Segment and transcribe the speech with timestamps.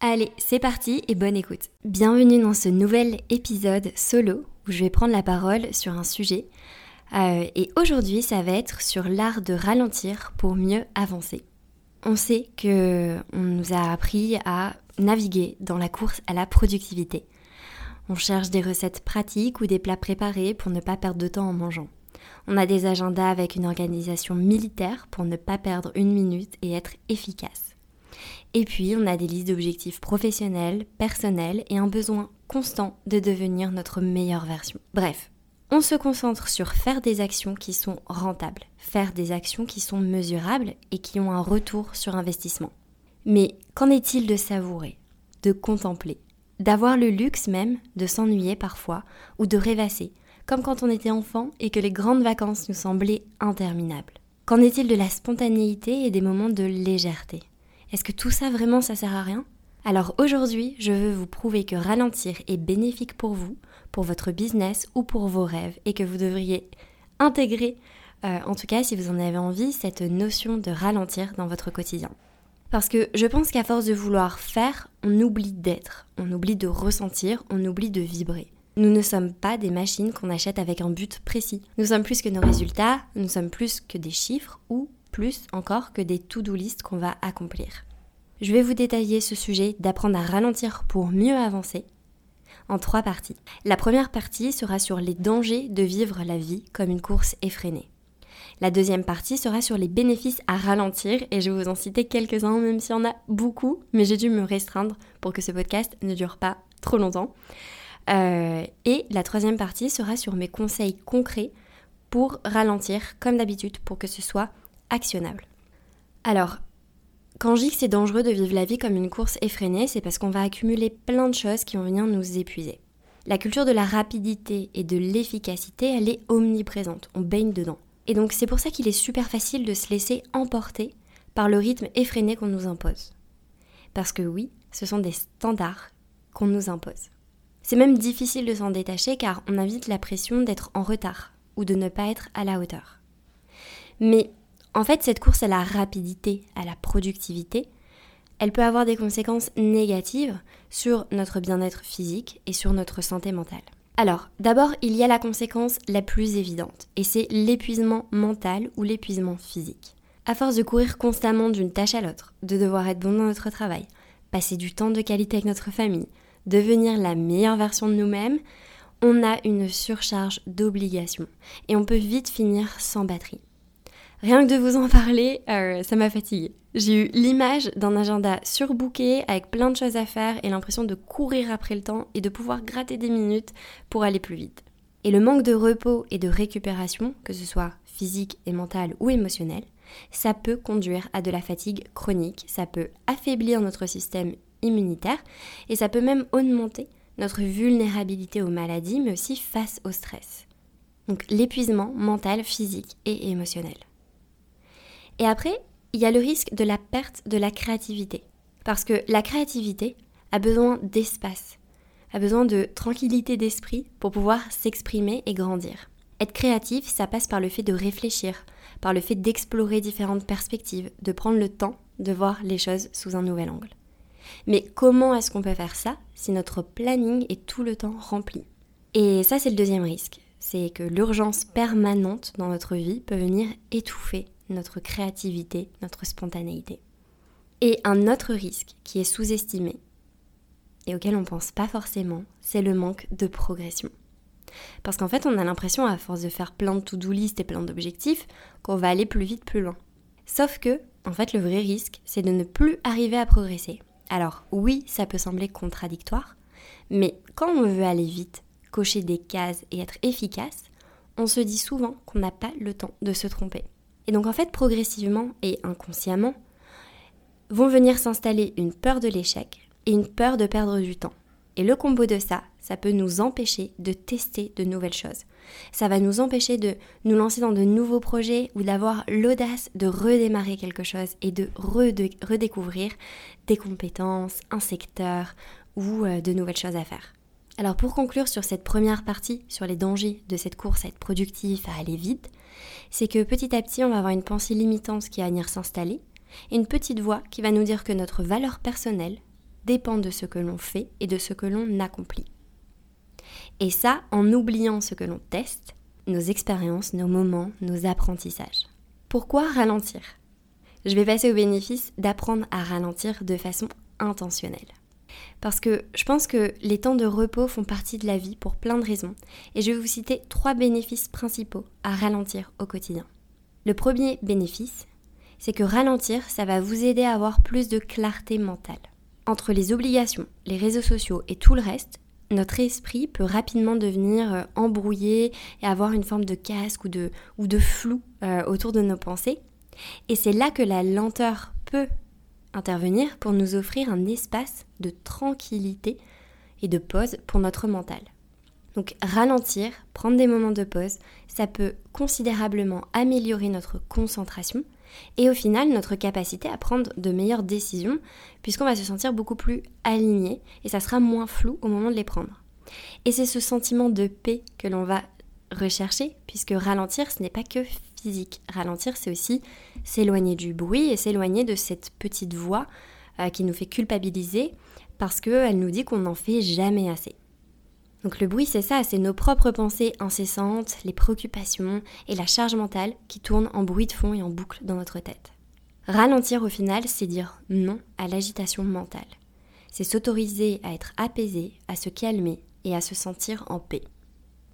[0.00, 1.70] Allez, c'est parti et bonne écoute.
[1.84, 6.46] Bienvenue dans ce nouvel épisode solo où je vais prendre la parole sur un sujet.
[7.14, 11.42] Euh, et aujourd'hui, ça va être sur l'art de ralentir pour mieux avancer.
[12.06, 17.26] On sait que on nous a appris à naviguer dans la course à la productivité.
[18.08, 21.48] On cherche des recettes pratiques ou des plats préparés pour ne pas perdre de temps
[21.48, 21.88] en mangeant.
[22.46, 26.74] On a des agendas avec une organisation militaire pour ne pas perdre une minute et
[26.74, 27.74] être efficace.
[28.54, 33.70] Et puis, on a des listes d'objectifs professionnels, personnels et un besoin constant de devenir
[33.70, 34.80] notre meilleure version.
[34.94, 35.30] Bref,
[35.70, 39.98] on se concentre sur faire des actions qui sont rentables, faire des actions qui sont
[39.98, 42.72] mesurables et qui ont un retour sur investissement.
[43.26, 44.98] Mais qu'en est-il de savourer,
[45.42, 46.18] de contempler,
[46.58, 49.04] d'avoir le luxe même de s'ennuyer parfois
[49.38, 50.12] ou de rêvasser,
[50.46, 54.14] comme quand on était enfant et que les grandes vacances nous semblaient interminables?
[54.46, 57.40] Qu'en est-il de la spontanéité et des moments de légèreté?
[57.92, 59.44] Est-ce que tout ça vraiment ça sert à rien?
[59.84, 63.56] Alors aujourd'hui, je veux vous prouver que ralentir est bénéfique pour vous,
[63.92, 66.68] pour votre business ou pour vos rêves et que vous devriez
[67.18, 67.76] intégrer,
[68.24, 71.70] euh, en tout cas si vous en avez envie, cette notion de ralentir dans votre
[71.70, 72.10] quotidien.
[72.70, 76.66] Parce que je pense qu'à force de vouloir faire, on oublie d'être, on oublie de
[76.66, 78.52] ressentir, on oublie de vibrer.
[78.76, 81.62] Nous ne sommes pas des machines qu'on achète avec un but précis.
[81.78, 85.92] Nous sommes plus que nos résultats, nous sommes plus que des chiffres ou plus encore
[85.92, 87.66] que des to-do list qu'on va accomplir.
[88.40, 91.84] Je vais vous détailler ce sujet d'apprendre à ralentir pour mieux avancer
[92.68, 93.34] en trois parties.
[93.64, 97.90] La première partie sera sur les dangers de vivre la vie comme une course effrénée.
[98.60, 102.04] La deuxième partie sera sur les bénéfices à ralentir et je vais vous en citer
[102.04, 105.50] quelques-uns même s'il y en a beaucoup, mais j'ai dû me restreindre pour que ce
[105.50, 107.34] podcast ne dure pas trop longtemps.
[108.08, 111.50] Euh, et la troisième partie sera sur mes conseils concrets
[112.08, 114.50] pour ralentir comme d'habitude pour que ce soit
[114.90, 115.44] actionnable.
[116.24, 116.58] Alors,
[117.38, 120.00] quand je dis que c'est dangereux de vivre la vie comme une course effrénée, c'est
[120.00, 122.80] parce qu'on va accumuler plein de choses qui vont venir nous épuiser.
[123.26, 127.78] La culture de la rapidité et de l'efficacité, elle est omniprésente, on baigne dedans.
[128.06, 130.94] Et donc c'est pour ça qu'il est super facile de se laisser emporter
[131.34, 133.12] par le rythme effréné qu'on nous impose.
[133.94, 135.90] Parce que oui, ce sont des standards
[136.32, 137.10] qu'on nous impose.
[137.62, 141.64] C'est même difficile de s'en détacher car on invite la pression d'être en retard ou
[141.64, 142.98] de ne pas être à la hauteur.
[144.00, 144.30] Mais
[144.74, 147.68] en fait, cette course à la rapidité, à la productivité,
[148.38, 150.38] elle peut avoir des conséquences négatives
[150.70, 153.62] sur notre bien-être physique et sur notre santé mentale.
[153.96, 158.84] Alors, d'abord, il y a la conséquence la plus évidente, et c'est l'épuisement mental ou
[158.84, 159.96] l'épuisement physique.
[160.24, 163.50] À force de courir constamment d'une tâche à l'autre, de devoir être bon dans notre
[163.50, 163.88] travail,
[164.30, 166.06] passer du temps de qualité avec notre famille,
[166.46, 168.38] devenir la meilleure version de nous-mêmes,
[169.02, 171.26] on a une surcharge d'obligations,
[171.66, 173.40] et on peut vite finir sans batterie.
[174.20, 176.52] Rien que de vous en parler, euh, ça m'a fatiguée.
[176.74, 180.96] J'ai eu l'image d'un agenda surbooké avec plein de choses à faire et l'impression de
[180.96, 183.54] courir après le temps et de pouvoir gratter des minutes
[183.88, 184.64] pour aller plus vite.
[185.04, 189.08] Et le manque de repos et de récupération, que ce soit physique et mentale ou
[189.08, 189.62] émotionnelle,
[190.10, 195.18] ça peut conduire à de la fatigue chronique, ça peut affaiblir notre système immunitaire
[195.68, 200.46] et ça peut même augmenter notre vulnérabilité aux maladies mais aussi face au stress.
[201.06, 203.76] Donc l'épuisement mental, physique et émotionnel.
[205.18, 205.60] Et après,
[205.92, 208.24] il y a le risque de la perte de la créativité.
[208.64, 209.96] Parce que la créativité
[210.32, 211.58] a besoin d'espace,
[212.12, 215.90] a besoin de tranquillité d'esprit pour pouvoir s'exprimer et grandir.
[216.20, 218.44] Être créatif, ça passe par le fait de réfléchir,
[218.80, 223.16] par le fait d'explorer différentes perspectives, de prendre le temps de voir les choses sous
[223.16, 223.70] un nouvel angle.
[224.46, 228.44] Mais comment est-ce qu'on peut faire ça si notre planning est tout le temps rempli?
[228.94, 230.20] Et ça, c'est le deuxième risque.
[230.40, 236.80] C'est que l'urgence permanente dans notre vie peut venir étouffer notre créativité, notre spontanéité.
[237.60, 239.80] Et un autre risque qui est sous-estimé
[240.88, 243.90] et auquel on ne pense pas forcément, c'est le manque de progression.
[244.82, 247.44] Parce qu'en fait, on a l'impression, à force de faire plein de to-do list et
[247.44, 248.26] plein d'objectifs,
[248.62, 249.76] qu'on va aller plus vite, plus loin.
[250.24, 253.80] Sauf que, en fait, le vrai risque, c'est de ne plus arriver à progresser.
[254.08, 256.36] Alors, oui, ça peut sembler contradictoire,
[256.88, 260.64] mais quand on veut aller vite, cocher des cases et être efficace,
[261.18, 263.64] on se dit souvent qu'on n'a pas le temps de se tromper.
[264.08, 266.34] Et donc, en fait, progressivement et inconsciemment,
[267.50, 271.12] vont venir s'installer une peur de l'échec et une peur de perdre du temps.
[271.56, 275.24] Et le combo de ça, ça peut nous empêcher de tester de nouvelles choses.
[275.72, 276.74] Ça va nous empêcher de
[277.04, 281.50] nous lancer dans de nouveaux projets ou d'avoir l'audace de redémarrer quelque chose et de
[281.56, 282.92] redécouvrir
[283.46, 285.34] des compétences, un secteur
[285.76, 287.12] ou euh, de nouvelles choses à faire.
[287.58, 290.98] Alors pour conclure sur cette première partie, sur les dangers de cette course à être
[290.98, 292.30] productif, à aller vite,
[292.90, 296.00] c'est que petit à petit on va avoir une pensée limitante qui va venir s'installer,
[296.50, 299.18] et une petite voix qui va nous dire que notre valeur personnelle
[299.64, 302.26] dépend de ce que l'on fait et de ce que l'on accomplit.
[303.60, 305.74] Et ça en oubliant ce que l'on teste,
[306.06, 308.66] nos expériences, nos moments, nos apprentissages.
[309.08, 310.00] Pourquoi ralentir?
[310.84, 314.77] Je vais passer au bénéfice d'apprendre à ralentir de façon intentionnelle.
[315.40, 318.56] Parce que je pense que les temps de repos font partie de la vie pour
[318.56, 319.14] plein de raisons,
[319.54, 323.06] et je vais vous citer trois bénéfices principaux à ralentir au quotidien.
[323.66, 324.86] Le premier bénéfice,
[325.38, 328.78] c'est que ralentir, ça va vous aider à avoir plus de clarté mentale.
[329.26, 332.00] Entre les obligations, les réseaux sociaux et tout le reste,
[332.30, 337.10] notre esprit peut rapidement devenir euh, embrouillé et avoir une forme de casque ou de,
[337.38, 339.38] ou de flou euh, autour de nos pensées.
[340.08, 341.88] Et c'est là que la lenteur peut
[342.54, 345.98] intervenir pour nous offrir un espace de tranquillité
[346.62, 348.00] et de pause pour notre mental.
[348.74, 354.62] Donc ralentir, prendre des moments de pause, ça peut considérablement améliorer notre concentration
[355.16, 357.98] et au final notre capacité à prendre de meilleures décisions
[358.42, 361.96] puisqu'on va se sentir beaucoup plus aligné et ça sera moins flou au moment de
[361.96, 362.42] les prendre.
[363.04, 365.02] Et c'est ce sentiment de paix que l'on va
[365.52, 367.64] rechercher puisque ralentir ce n'est pas que
[368.00, 368.40] physique.
[368.48, 369.42] Ralentir c'est aussi
[369.84, 372.66] s'éloigner du bruit et s'éloigner de cette petite voix
[373.20, 374.52] euh, qui nous fait culpabiliser
[374.98, 377.14] parce qu'elle nous dit qu'on n'en fait jamais assez.
[378.04, 382.54] Donc le bruit, c'est ça, c'est nos propres pensées incessantes, les préoccupations et la charge
[382.54, 385.32] mentale qui tournent en bruit de fond et en boucle dans notre tête.
[385.86, 389.06] Ralentir au final, c'est dire non à l'agitation mentale.
[389.72, 393.82] C'est s'autoriser à être apaisé, à se calmer et à se sentir en paix.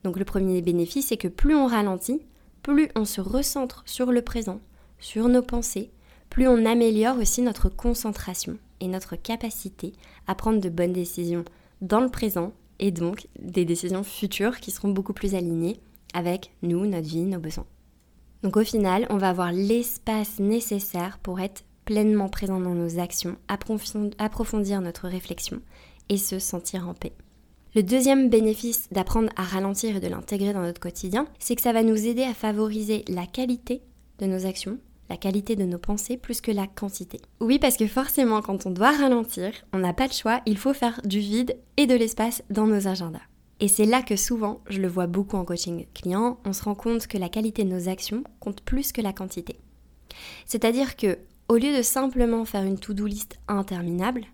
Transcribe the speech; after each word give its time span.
Donc 0.05 0.19
le 0.19 0.25
premier 0.25 0.62
bénéfice, 0.62 1.08
c'est 1.08 1.17
que 1.17 1.29
plus 1.29 1.55
on 1.55 1.67
ralentit, 1.67 2.20
plus 2.64 2.88
on 2.96 3.05
se 3.05 3.20
recentre 3.20 3.82
sur 3.87 4.11
le 4.11 4.22
présent, 4.22 4.58
sur 4.99 5.28
nos 5.28 5.43
pensées, 5.43 5.90
plus 6.31 6.49
on 6.49 6.64
améliore 6.64 7.19
aussi 7.19 7.43
notre 7.43 7.69
concentration 7.69 8.58
et 8.81 8.88
notre 8.88 9.16
capacité 9.16 9.93
à 10.26 10.34
prendre 10.34 10.61
de 10.61 10.70
bonnes 10.70 10.94
décisions 10.94 11.44
dans 11.82 12.00
le 12.00 12.08
présent 12.08 12.52
et 12.81 12.90
donc 12.90 13.28
des 13.38 13.66
décisions 13.66 14.02
futures 14.02 14.61
qui 14.61 14.70
seront 14.70 14.88
beaucoup 14.88 15.12
plus 15.12 15.34
alignées 15.34 15.78
avec 16.14 16.52
nous, 16.62 16.87
notre 16.87 17.06
vie, 17.06 17.22
nos 17.22 17.38
besoins. 17.38 17.66
Donc 18.43 18.56
au 18.56 18.64
final, 18.64 19.06
on 19.10 19.19
va 19.19 19.28
avoir 19.28 19.52
l'espace 19.52 20.40
nécessaire 20.40 21.19
pour 21.19 21.40
être 21.40 21.64
pleinement 21.84 22.31
présent 22.31 22.60
dans 22.60 22.75
nos 22.75 22.99
actions, 22.99 23.37
approfondir 24.19 24.81
notre 24.81 25.06
réflexion 25.06 25.60
et 26.08 26.17
se 26.17 26.38
sentir 26.38 26.88
en 26.88 26.94
paix. 26.94 27.12
Le 27.75 27.82
deuxième 27.82 28.31
bénéfice 28.31 28.88
d'apprendre 28.93 29.31
à 29.35 29.43
ralentir 29.43 29.97
et 29.97 30.00
de 30.00 30.06
l'intégrer 30.06 30.53
dans 30.53 30.62
notre 30.62 30.81
quotidien, 30.81 31.26
c'est 31.41 31.56
que 31.56 31.62
ça 31.62 31.73
va 31.73 31.82
nous 31.82 32.06
aider 32.06 32.23
à 32.23 32.32
favoriser 32.32 33.05
la 33.09 33.26
qualité 33.26 33.82
de 34.21 34.26
nos 34.26 34.47
actions 34.47 34.79
la 35.11 35.17
qualité 35.19 35.55
de 35.55 35.65
nos 35.65 35.79
pensées 35.79 36.17
plus 36.17 36.41
que 36.41 36.50
la 36.50 36.67
quantité. 36.67 37.21
Oui, 37.41 37.59
parce 37.59 37.76
que 37.76 37.87
forcément, 37.87 38.41
quand 38.41 38.65
on 38.65 38.71
doit 38.71 38.91
ralentir, 38.91 39.53
on 39.73 39.79
n'a 39.79 39.93
pas 39.93 40.09
de 40.09 40.15
choix, 40.15 40.41
il 40.47 40.56
faut 40.56 40.73
faire 40.73 41.00
du 41.05 41.19
vide 41.19 41.56
et 41.76 41.87
de 41.87 41.94
l'espace 41.94 42.43
dans 42.49 42.67
nos 42.67 42.88
agendas. 42.88 43.21
Et 43.61 43.69
c'est 43.69 43.85
là 43.85 44.03
que 44.03 44.17
souvent, 44.17 44.61
je 44.69 44.81
le 44.81 44.88
vois 44.88 45.06
beaucoup 45.06 45.37
en 45.37 45.44
coaching 45.44 45.87
client, 45.94 46.38
on 46.44 46.53
se 46.53 46.62
rend 46.62 46.75
compte 46.75 47.06
que 47.06 47.19
la 47.19 47.29
qualité 47.29 47.65
de 47.65 47.69
nos 47.69 47.88
actions 47.88 48.25
compte 48.41 48.62
plus 48.62 48.93
que 48.93 49.03
la 49.03 49.12
quantité. 49.12 49.56
C'est-à-dire 50.47 50.97
que, 50.97 51.19
au 51.49 51.56
lieu 51.56 51.77
de 51.77 51.82
simplement 51.82 52.44
faire 52.44 52.65
une 52.65 52.79
to-do 52.79 53.06
list 53.06 53.38
interminable, 53.47 54.25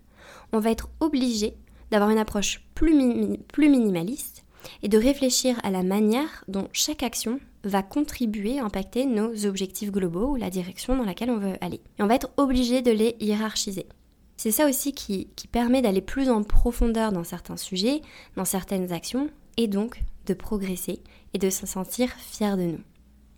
on 0.53 0.59
va 0.59 0.71
être 0.71 0.89
obligé 1.01 1.55
d'avoir 1.91 2.09
une 2.09 2.17
approche 2.17 2.63
plus, 2.73 3.37
plus 3.51 3.69
minimaliste 3.69 4.43
et 4.83 4.89
de 4.89 4.97
réfléchir 4.97 5.59
à 5.63 5.71
la 5.71 5.83
manière 5.83 6.43
dont 6.47 6.67
chaque 6.71 7.03
action 7.03 7.39
va 7.63 7.83
contribuer 7.83 8.59
à 8.59 8.65
impacter 8.65 9.05
nos 9.05 9.45
objectifs 9.45 9.91
globaux 9.91 10.31
ou 10.31 10.35
la 10.35 10.49
direction 10.49 10.95
dans 10.95 11.03
laquelle 11.03 11.29
on 11.29 11.37
veut 11.37 11.57
aller. 11.61 11.81
Et 11.99 12.03
on 12.03 12.07
va 12.07 12.15
être 12.15 12.31
obligé 12.37 12.81
de 12.81 12.91
les 12.91 13.15
hiérarchiser. 13.19 13.85
C'est 14.37 14.51
ça 14.51 14.67
aussi 14.67 14.93
qui, 14.93 15.27
qui 15.35 15.47
permet 15.47 15.83
d'aller 15.83 16.01
plus 16.01 16.29
en 16.29 16.41
profondeur 16.41 17.11
dans 17.11 17.23
certains 17.23 17.57
sujets, 17.57 18.01
dans 18.35 18.45
certaines 18.45 18.91
actions, 18.91 19.29
et 19.57 19.67
donc 19.67 20.01
de 20.25 20.33
progresser 20.33 21.01
et 21.33 21.37
de 21.37 21.49
se 21.49 21.67
sentir 21.67 22.09
fier 22.09 22.57
de 22.57 22.63
nous. 22.63 22.79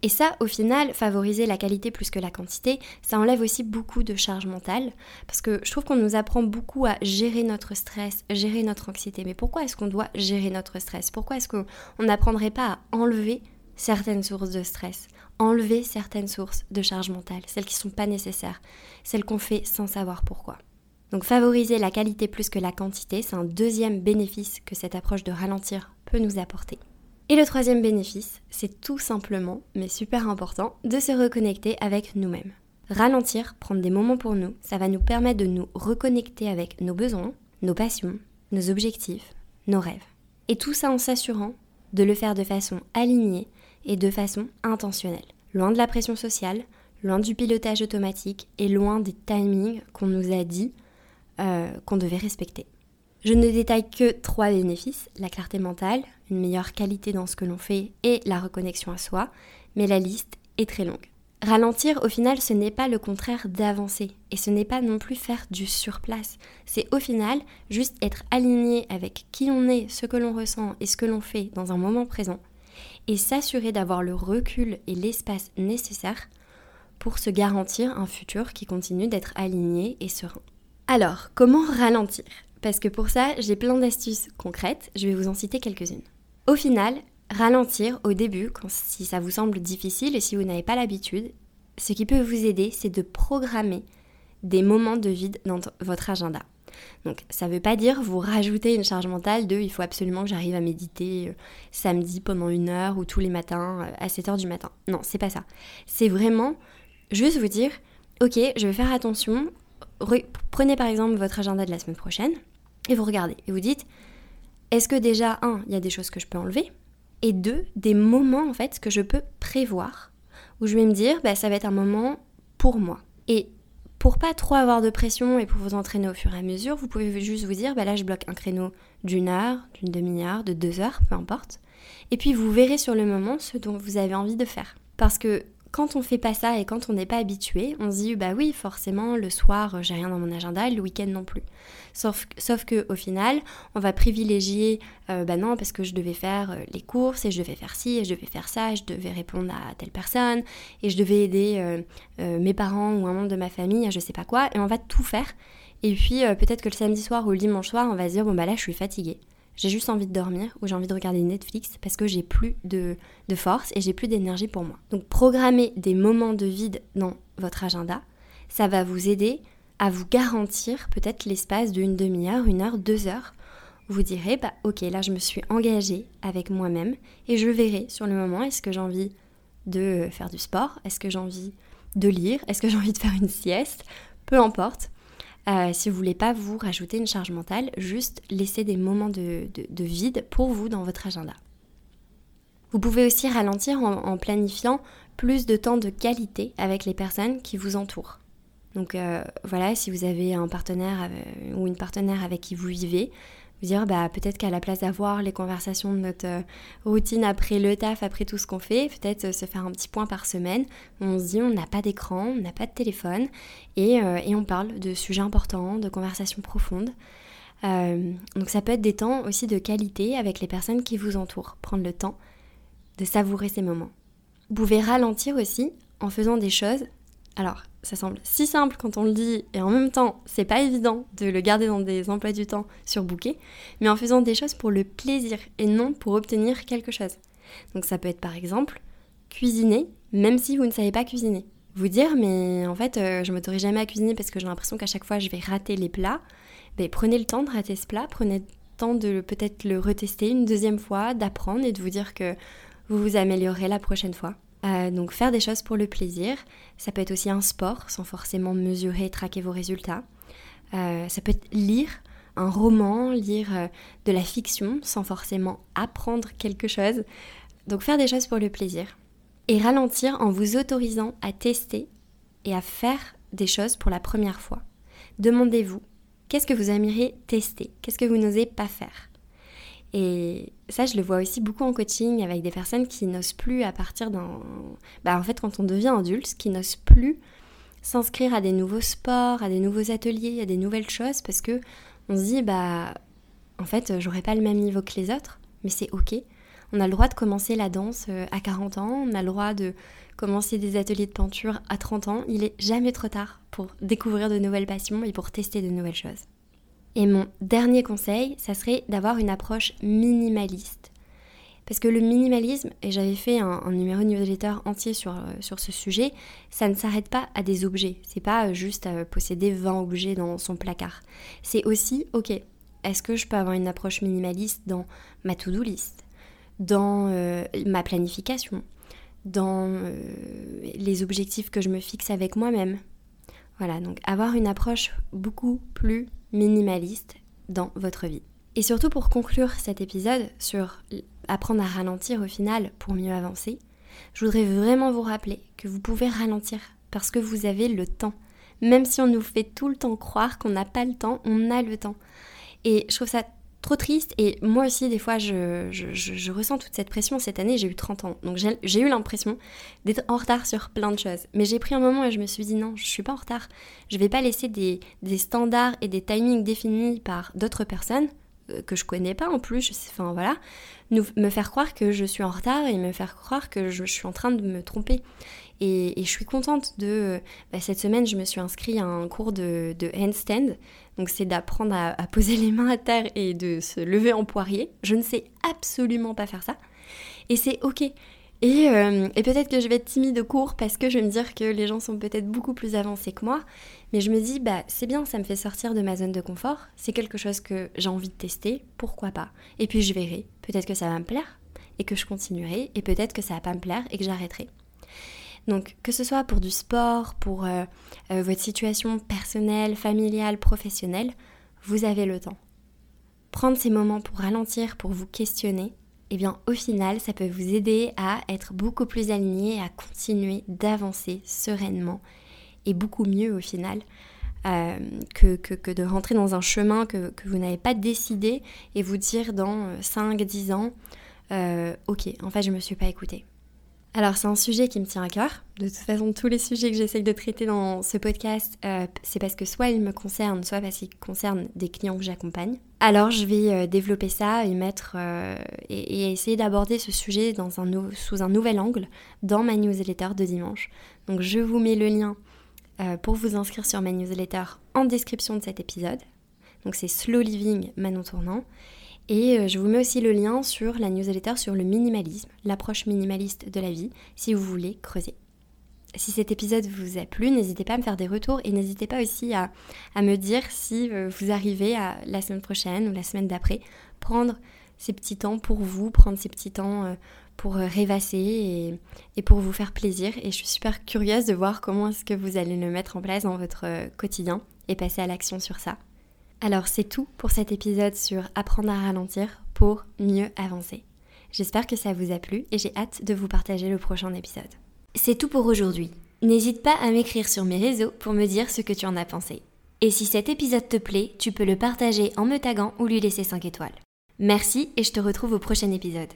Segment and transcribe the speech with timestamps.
[0.04, 4.04] Et ça, au final, favoriser la qualité plus que la quantité, ça enlève aussi beaucoup
[4.04, 4.92] de charge mentale,
[5.28, 9.24] parce que je trouve qu'on nous apprend beaucoup à gérer notre stress, gérer notre anxiété.
[9.24, 11.10] Mais pourquoi est-ce qu'on doit gérer notre stress?
[11.10, 11.66] Pourquoi est-ce qu'on
[12.00, 13.42] n'apprendrait pas à enlever
[13.78, 15.08] certaines sources de stress,
[15.40, 18.62] enlever certaines sources de charge mentale, celles qui ne sont pas nécessaires,
[19.06, 20.58] celles qu'on fait sans savoir pourquoi.
[21.12, 25.24] Donc favoriser la qualité plus que la quantité, c'est un deuxième bénéfice que cette approche
[25.24, 26.78] de ralentir peut nous apporter.
[27.34, 32.52] Et le troisième bénéfice, c'est tout simplement, mais super important, de se reconnecter avec nous-mêmes.
[32.92, 36.94] Ralentir, prendre des moments pour nous, ça va nous permettre de nous reconnecter avec nos
[36.94, 38.20] besoins, nos passions,
[38.52, 39.34] nos objectifs,
[39.66, 40.06] nos rêves.
[40.48, 41.56] Et tout ça en s'assurant
[41.94, 43.48] de le faire de façon alignée
[43.84, 45.26] et de façon intentionnelle.
[45.56, 46.62] Loin de la pression sociale,
[47.04, 50.72] loin du pilotage automatique et loin des timings qu'on nous a dit
[51.40, 52.68] euh, qu'on devait respecter.
[53.24, 57.46] Je ne détaille que trois bénéfices, la clarté mentale, une meilleure qualité dans ce que
[57.46, 59.30] l'on fait et la reconnexion à soi,
[59.78, 61.10] mais la liste est très longue.
[61.42, 64.12] Ralentir, au final, ce n'est pas le contraire d'avancer.
[64.32, 66.38] Et ce n'est pas non plus faire du surplace.
[66.66, 67.40] C'est au final
[67.70, 71.22] juste être aligné avec qui on est, ce que l'on ressent et ce que l'on
[71.22, 72.40] fait dans un moment présent.
[73.08, 76.28] Et s'assurer d'avoir le recul et l'espace nécessaire
[77.00, 80.42] pour se garantir un futur qui continue d'être aligné et serein.
[80.88, 82.26] Alors, comment ralentir?
[82.64, 86.02] Parce que pour ça, j'ai plein d'astuces concrètes, je vais vous en citer quelques-unes.
[86.48, 86.96] Au final,
[87.30, 91.32] Ralentir au début, si ça vous semble difficile et si vous n'avez pas l'habitude,
[91.78, 93.84] ce qui peut vous aider, c'est de programmer
[94.44, 96.42] des moments de vide dans votre agenda.
[97.06, 100.24] Donc ça ne veut pas dire vous rajouter une charge mentale de il faut absolument
[100.24, 101.34] que j'arrive à méditer euh,
[101.72, 104.70] samedi pendant une heure ou tous les matins euh, à 7 heures du matin.
[104.88, 105.44] Non, c'est pas ça.
[105.88, 106.56] C'est vraiment
[107.12, 107.72] juste vous dire
[108.22, 109.52] ok, je vais faire attention.
[110.52, 112.34] prenez par exemple votre agenda de la semaine prochaine
[112.90, 113.86] et vous regardez et vous dites
[114.74, 116.72] est-ce que déjà, un, il y a des choses que je peux enlever?
[117.22, 120.12] Et deux, des moments en fait que je peux prévoir
[120.60, 122.18] où je vais me dire bah, ça va être un moment
[122.58, 123.00] pour moi.
[123.28, 123.50] Et
[124.00, 126.76] pour pas trop avoir de pression et pour vous entraîner au fur et à mesure,
[126.76, 128.72] vous pouvez juste vous dire bah là je bloque un créneau
[129.04, 131.60] d'une heure, d'une demi-heure, de deux heures, peu importe.
[132.10, 134.76] Et puis vous verrez sur le moment ce dont vous avez envie de faire.
[134.98, 137.98] Parce que quand on fait pas ça et quand on n'est pas habitué, on se
[137.98, 141.42] dit bah oui, forcément le soir j'ai rien dans mon agenda, le week-end non plus.
[141.94, 143.42] Sauf, sauf que au final,
[143.74, 147.32] on va privilégier euh, bah non parce que je devais faire euh, les courses et
[147.32, 149.90] je devais faire ci et je devais faire ça, et je devais répondre à telle
[149.90, 150.44] personne
[150.84, 151.56] et je devais aider
[152.20, 154.68] euh, mes parents ou un membre de ma famille je sais pas quoi et on
[154.68, 155.34] va tout faire.
[155.82, 158.26] Et puis peut-être que le samedi soir ou le dimanche soir, on va se dire
[158.26, 159.18] bon bah là je suis fatiguée
[159.56, 162.56] j'ai juste envie de dormir ou j'ai envie de regarder Netflix parce que j'ai plus
[162.64, 162.98] de,
[163.36, 164.78] force et j'ai plus d'énergie pour moi.
[164.90, 168.02] Donc programmer des moments de vide dans votre agenda,
[168.50, 169.42] ça va vous aider
[169.80, 173.34] à vous garantir peut-être l'espace d'une demi-heure, une heure, deux heures.
[173.90, 176.96] Vous direz, bah ok, là je me suis engagée avec moi-même
[177.28, 179.12] et je verrai sur le moment est-ce que j'ai envie
[179.66, 181.54] de faire du sport, est-ce que j'ai envie
[181.96, 183.86] de lire, est-ce que j'ai envie de faire une sieste,
[184.26, 184.90] peu importe.
[185.50, 189.48] Euh, si vous voulez pas vous rajouter une charge mentale, juste laisser des moments de,
[189.80, 191.34] vide pour vous dans votre agenda.
[192.72, 194.80] Vous pouvez aussi ralentir en, planifiant
[195.18, 198.20] plus de temps de qualité avec les personnes qui vous entourent.
[198.74, 202.70] Donc euh, voilà, si vous avez un partenaire euh, ou une partenaire avec qui vous
[202.70, 203.12] vivez,
[203.66, 206.42] dire bah, peut-être qu'à la place d'avoir les conversations de notre euh,
[206.86, 209.88] routine après le taf, après tout ce qu'on fait, peut-être euh, se faire un petit
[209.88, 210.66] point par semaine
[211.02, 213.28] on se dit on n'a pas d'écran, on n'a pas de téléphone
[213.76, 216.92] et, euh, et, on parle de sujets importants, de conversations profondes.
[217.64, 221.58] donc ça peut être des temps aussi de qualité avec les personnes qui vous entourent,
[221.62, 222.18] prendre le temps
[222.98, 223.90] de savourer ces moments.
[224.50, 226.84] Vous pouvez ralentir aussi en faisant des choses.
[227.36, 230.62] Alors, ça semble si simple quand on le dit et en même temps c'est pas
[230.62, 233.38] évident de le garder dans des emplois du temps surbookés,
[233.82, 237.18] mais en faisant des choses pour le plaisir et non pour obtenir quelque chose.
[237.76, 238.82] Donc ça peut être par exemple
[239.30, 241.46] cuisiner même si vous ne savez pas cuisiner.
[241.76, 244.78] Vous dire mais en fait euh, je m'autorise jamais à cuisiner parce que j'ai l'impression
[244.78, 246.22] qu'à chaque fois je vais rater les plats.
[246.78, 248.46] Ben, prenez le temps de rater ce plat, prenez le
[248.78, 252.34] temps de peut-être le retester une deuxième fois, d'apprendre et de vous dire que
[252.90, 254.36] vous vous améliorerez la prochaine fois.
[254.66, 256.38] Euh, donc faire des choses pour le plaisir.
[256.78, 260.04] Ça peut être aussi un sport sans forcément mesurer et traquer vos résultats.
[260.74, 261.90] Euh, ça peut être lire
[262.36, 263.68] un roman, lire euh,
[264.06, 267.04] de la fiction sans forcément apprendre quelque chose.
[267.68, 268.98] Donc faire des choses pour le plaisir.
[269.50, 271.90] Et ralentir en vous autorisant à tester
[272.46, 274.62] et à faire des choses pour la première fois.
[275.20, 275.82] Demandez-vous,
[276.30, 277.72] qu'est-ce que vous aimeriez tester?
[277.82, 279.10] Qu'est-ce que vous n'osez pas faire?
[279.94, 283.64] Et ça, je le vois aussi beaucoup en coaching avec des personnes qui n'osent plus
[283.64, 284.40] à partir d'un...
[285.04, 287.20] Bah, en fait, quand on devient adulte, qui n'osent plus
[287.84, 291.62] s'inscrire à des nouveaux sports, à des nouveaux ateliers, à des nouvelles choses, parce que
[292.10, 292.96] on se dit, bah,
[293.60, 296.16] en fait, j'aurais pas le même niveau que les autres, mais c'est ok.
[296.72, 299.28] On a le droit de commencer la danse euh, à 40 ans, on a le
[299.28, 299.74] droit de
[300.16, 302.24] commencer des ateliers de peinture à 30 ans.
[302.28, 305.94] Il est jamais trop tard pour découvrir de nouvelles passions et pour tester de nouvelles
[305.94, 306.26] choses.
[306.96, 310.92] Et mon dernier conseil, ça serait d'avoir une approche minimaliste.
[311.66, 315.60] Parce que le minimalisme, et j'avais fait un, numéro de newsletter entier sur, euh, sur
[315.60, 316.12] ce sujet,
[316.50, 317.98] ça ne s'arrête pas à des objets.
[318.04, 321.02] C'est pas euh, juste à posséder 20 objets dans son placard.
[321.42, 322.32] C'est aussi, ok,
[322.84, 324.86] est-ce que je peux avoir une approche minimaliste dans
[325.24, 326.04] ma to-do list,
[326.60, 328.62] dans euh, ma planification,
[329.24, 329.72] dans
[330.76, 332.78] les objectifs que je me fixe avec moi-même?
[333.58, 337.16] Voilà, donc avoir une approche beaucoup plus minimaliste
[337.50, 338.24] dans votre vie.
[338.56, 340.84] Et surtout pour conclure cet épisode sur
[341.28, 343.60] apprendre à ralentir au final pour mieux avancer,
[344.14, 346.60] je voudrais vraiment vous rappeler que vous pouvez ralentir
[346.92, 348.14] parce que vous avez le temps.
[348.62, 351.52] Même si on nous fait tout le temps croire qu'on n'a pas le temps, on
[351.52, 351.96] a le temps.
[352.64, 353.24] Et je trouve ça
[353.64, 354.14] trop triste.
[354.20, 357.18] Et moi aussi, des fois, je, je, ressens toute cette pression.
[357.18, 358.18] Cette année, j'ai eu 30 ans.
[358.22, 359.40] Donc j'ai eu l'impression
[359.86, 361.26] d'être en retard sur plein de choses.
[361.34, 363.18] Mais j'ai pris un moment et je me suis dit non, je suis pas en
[363.18, 363.50] retard.
[363.90, 368.10] Je vais pas laisser des, des standards et des timings définis par d'autres personnes
[368.52, 370.36] euh, que je connais pas en plus, enfin voilà,
[370.92, 373.86] nous, me faire croire que je suis en retard et me faire croire que je,
[373.86, 375.02] suis en train de me tromper.
[375.62, 377.20] Et, je suis contente de...
[377.52, 380.58] Bah, cette semaine, je me suis inscrite à un cours de, handstand.
[380.98, 384.70] Donc c'est d'apprendre à, poser les mains à terre et de se lever en poirier.
[384.84, 386.58] Je ne sais absolument pas faire ça.
[387.30, 387.84] Et c'est ok.
[388.44, 391.10] Euh, et, peut-être que je vais être timide au cours parce que je vais me
[391.10, 393.42] dire que les gens sont peut-être beaucoup plus avancés que moi.
[393.94, 396.20] Mais je me dis, bah c'est bien, ça me fait sortir de ma zone de
[396.20, 396.68] confort.
[396.76, 399.30] C'est quelque chose que j'ai envie de tester, pourquoi pas?
[399.60, 400.26] Et puis je verrai.
[400.42, 401.40] Peut-être que ça va me plaire
[401.80, 402.72] et que je continuerai.
[402.76, 404.48] Et peut-être que ça va pas me plaire et que j'arrêterai.
[405.48, 407.66] Donc que ce soit pour du sport, pour euh,
[408.12, 411.12] euh, votre situation personnelle, familiale, professionnelle,
[411.64, 412.38] vous avez le temps.
[413.32, 415.74] Prendre ces moments pour ralentir, pour vous questionner,
[416.12, 420.44] eh bien au final, ça peut vous aider à être beaucoup plus aligné, à continuer
[420.48, 422.02] d'avancer sereinement
[422.66, 423.80] et beaucoup mieux au final.
[424.46, 424.78] Euh,
[425.16, 428.44] que, de rentrer dans un chemin que, vous n'avez pas décidé
[428.76, 430.74] et vous dire dans 5-10 ans,
[431.88, 433.24] ok, en fait je me suis pas écoutée.
[433.96, 435.44] Alors c'est un sujet qui me tient à cœur.
[435.60, 439.20] De toute façon, tous les sujets que j'essaye de traiter dans ce podcast, euh, c'est
[439.20, 442.58] parce que soit ils me concernent, soit parce qu'ils concernent des clients que j'accompagne.
[442.80, 445.36] Alors je vais euh, développer ça et mettre euh,
[445.70, 448.88] et, essayer d'aborder ce sujet dans un, sous un nouvel angle
[449.22, 450.72] dans ma newsletter de dimanche.
[451.08, 452.16] Donc je vous mets le lien
[453.04, 456.00] pour vous inscrire sur ma newsletter en description de cet épisode.
[456.66, 458.44] Donc c'est Slow Living Manon Tournant.
[459.10, 462.86] Et euh, je vous mets aussi le lien sur la newsletter sur le minimalisme, l'approche
[462.86, 465.16] minimaliste de la vie, si vous voulez creuser.
[465.96, 468.88] Si cet épisode vous a plu, n'hésitez pas à me faire des retours et n'hésitez
[468.88, 469.52] pas aussi à,
[469.98, 473.60] me dire si euh, vous arrivez à la semaine prochaine ou la semaine d'après
[474.00, 474.36] prendre
[474.78, 476.94] ces petits temps pour vous, prendre ces petits temps euh,
[477.38, 478.80] pour rêvasser et,
[479.18, 480.14] et, pour vous faire plaisir.
[480.24, 483.02] Et je suis super curieuse de voir comment est-ce que vous allez le mettre en
[483.02, 483.66] place dans votre
[483.98, 485.78] quotidien et passer à l'action sur ça.
[486.44, 490.84] Alors c'est tout pour cet épisode sur apprendre à ralentir pour mieux avancer.
[491.32, 494.44] J'espère que ça vous a plu et j'ai hâte de vous partager le prochain épisode.
[494.94, 495.92] C'est tout pour aujourd'hui.
[496.22, 499.06] N'hésite pas à m'écrire sur mes réseaux pour me dire ce que tu en as
[499.06, 499.42] pensé.
[499.80, 503.00] Et si cet épisode te plaît, tu peux le partager en me taguant ou lui
[503.00, 503.76] laisser 5 étoiles.
[504.20, 506.14] Merci et je te retrouve au prochain épisode.